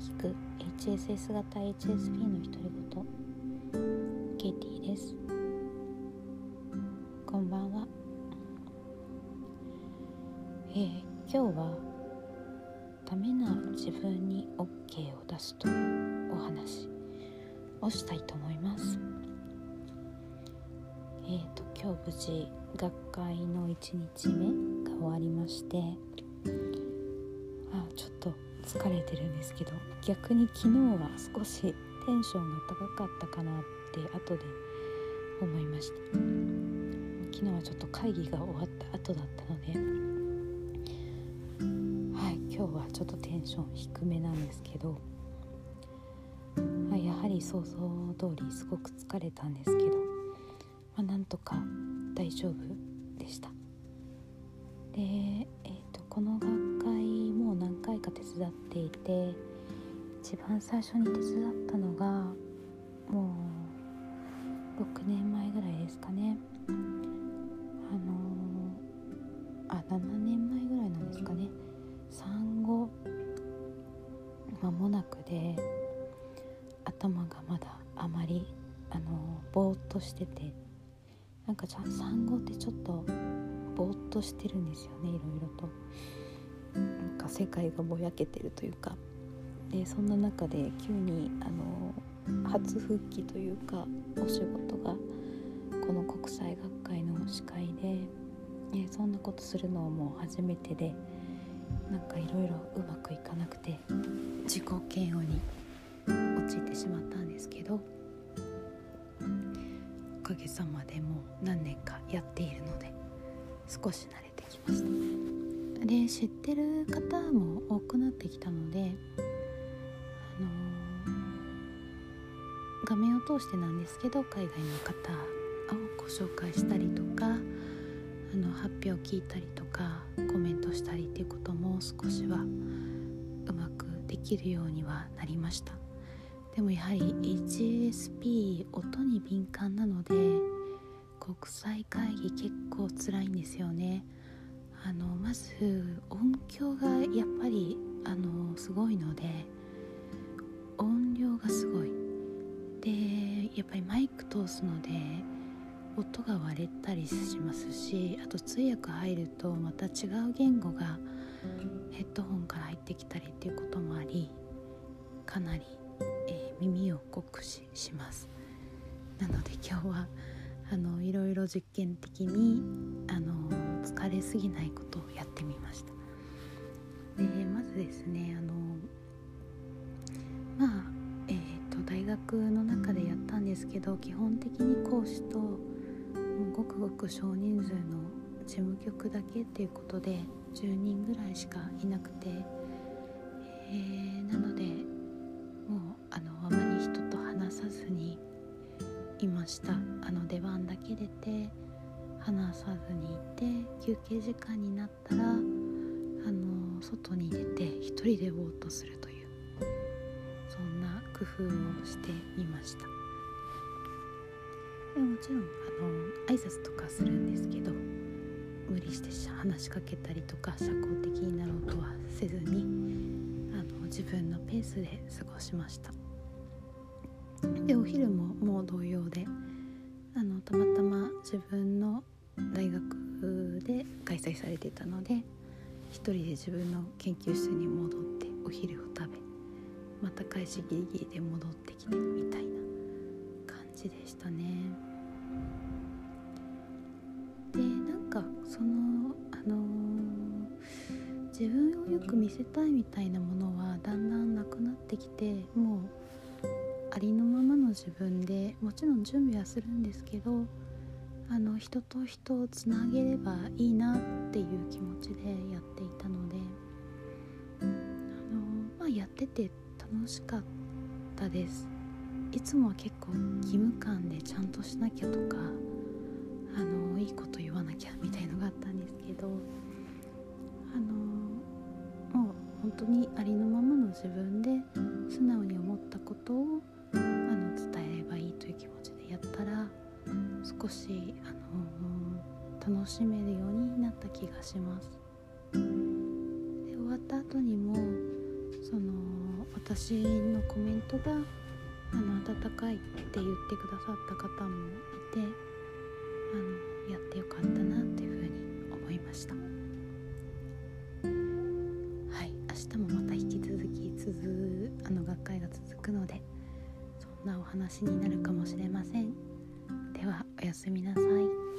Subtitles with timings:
[0.00, 0.34] 聞く
[0.78, 3.06] HSS 型 HSP の独り言。
[4.38, 5.14] ケイティです。
[7.26, 7.86] こんばんは。
[10.70, 11.76] えー、今日は
[13.04, 16.88] ダメな自分に OK を出すというお話。
[17.82, 18.98] をしたいと思います。
[21.24, 23.76] えーと今日無事学会の1
[24.16, 25.76] 日目が終わりまして。
[27.72, 29.72] あちょっと疲れてるんですけど
[30.06, 34.44] 逆に昨日は少しテンションが高かったかなって後で
[35.42, 35.94] 思いました。
[37.32, 39.72] 昨日はちょっと会議が終わった後だったので
[42.14, 45.00] はい今日はちょっとテンション低めなんですけど、
[46.90, 47.76] はい、やはり想像
[48.18, 49.94] 通りすごく疲れたんですけど、ま
[50.98, 51.56] あ、なんとか
[52.14, 52.54] 大丈夫
[53.18, 53.48] でした。
[58.40, 59.34] 手伝っていて
[60.22, 62.06] 一番最初に手伝ったのが
[63.10, 63.34] も
[64.78, 66.38] う6年前ぐらいですかね。
[66.68, 68.08] あの
[69.68, 71.48] あ7年前ぐらいなんですかね。
[72.08, 72.88] 産後
[74.62, 75.56] 間もなくで
[76.84, 78.46] 頭がまだあまり
[78.88, 80.54] あのぼーっとしてて
[81.46, 83.04] なんかじゃ産後ってちょっと
[83.76, 85.68] ぼーっとしてるんですよねいろいろと。
[87.30, 88.94] 世界がぼやけてるというか
[89.70, 93.86] でそんな中で急にあの初復帰というか
[94.16, 94.94] お仕事が
[95.86, 100.92] この国際学会の司会で、ね、そんなことするのも初めてで
[101.90, 103.78] なんかいろいろうまくいかなくて
[104.44, 104.64] 自己
[104.94, 105.40] 嫌悪に
[106.46, 107.80] 陥ってしまったんですけど
[110.20, 112.92] おかげさまでもう何年かやっているので
[113.68, 115.39] 少し慣れてきました。
[115.80, 118.92] で知ってる方も多くなってきたので
[120.38, 125.40] あのー、画面を通してなんですけど海外の方を
[125.96, 135.72] ご紹介したりとかあの発表を聞いたりとかコメントしたりっていうことも少しはうまくできるようにはなりました。
[136.54, 140.14] でもやはり HSP 音に敏感なので
[141.18, 144.04] 国際会議結構辛いんですよね。
[144.84, 149.24] あのまず音響がやっぱりあのすごいので
[150.78, 151.90] 音量がすごい。
[152.80, 154.88] でやっぱりマイク通すので
[155.98, 160.98] 音が割れたりしますしあと通訳入るとまた違う言語が
[161.90, 164.30] ヘッドホンから入ってきたりっていうこともあり
[165.26, 165.62] かなり
[166.28, 168.28] えー、耳を酷使します。
[169.18, 170.08] なので今日は
[170.72, 172.62] あのいろいろ実験的に
[173.08, 173.34] あの
[173.94, 175.90] 疲れすぎないことをやってみました。
[177.16, 178.52] でまずですねあの
[180.58, 180.84] まあ
[181.28, 185.58] えっ、ー、と大学の中でやったんですけど基本的に講師と
[186.56, 187.78] ごくごく少人数の
[188.46, 190.20] 事務局だけっていうことで
[190.54, 192.28] 10人ぐらいしかいなくて、
[193.70, 195.80] えー、なのでもう
[196.10, 198.18] あのあまり人と話さずに
[199.18, 199.72] いました。
[199.72, 201.50] あの出番だけ出て
[202.30, 209.26] 話さずにいて休憩時間になったらあの外に出て一人でぼーっとするという
[210.48, 211.44] そんな工夫
[211.82, 212.84] をしてみました。
[214.94, 222.62] でもちろんあの挨拶とかするんですけど無理して話しかけたりとか社交的になろうとはせずに
[223.52, 225.90] あの自分のペースで過ごしました。
[227.66, 229.26] でお昼ももう同様で
[230.14, 232.04] あのたまたま自分の
[232.54, 235.14] 大学で開催されていたので
[235.90, 239.18] 一人で自分の研究室に戻ってお昼を食べ
[240.02, 242.48] また開始ギリギリで戻ってきてみたいな
[243.46, 244.44] 感じでしたね。
[247.52, 255.78] でなんかそのあのー、自分をよく見せたいみたいなものはだんだんなくなってきてもう
[256.92, 260.44] ありのままの自分でもちろん準備はするんですけど
[261.32, 264.00] あの人と人をつなげればいいなっ
[264.32, 266.36] ていう気持ちでやっていたので
[267.62, 268.40] あの、
[268.80, 269.48] まあ、やってて
[269.78, 270.42] 楽しかっ
[271.14, 271.68] たです。
[272.32, 273.12] いつもは結構
[273.42, 275.36] 義務感でちゃんとしなきゃとか
[276.56, 279.28] あのいいこと言わなきゃみたいのがあったんですけど
[280.74, 280.94] あの
[282.22, 284.50] もう本当にありのままの自分で
[285.08, 286.60] 素直に思ったことを
[286.94, 289.66] あの伝えればいいという気持ちでやったら
[290.60, 291.14] 少し、
[292.70, 294.88] 楽しめるようになった気がします。
[295.52, 297.74] で終わった後にも
[298.62, 298.92] その
[299.54, 301.12] 私のコメントが
[301.92, 304.70] あの温かいって言ってくださった方もい
[305.12, 305.18] て
[306.32, 309.34] あのやってよかったなっていうふうに思いました。
[309.34, 309.40] は
[312.24, 312.32] い。
[312.32, 316.22] 明日もまた引き続き続あの学会が続くので
[317.00, 319.12] そんなお話になるかもしれません。
[319.92, 321.49] ではおやすみなさい。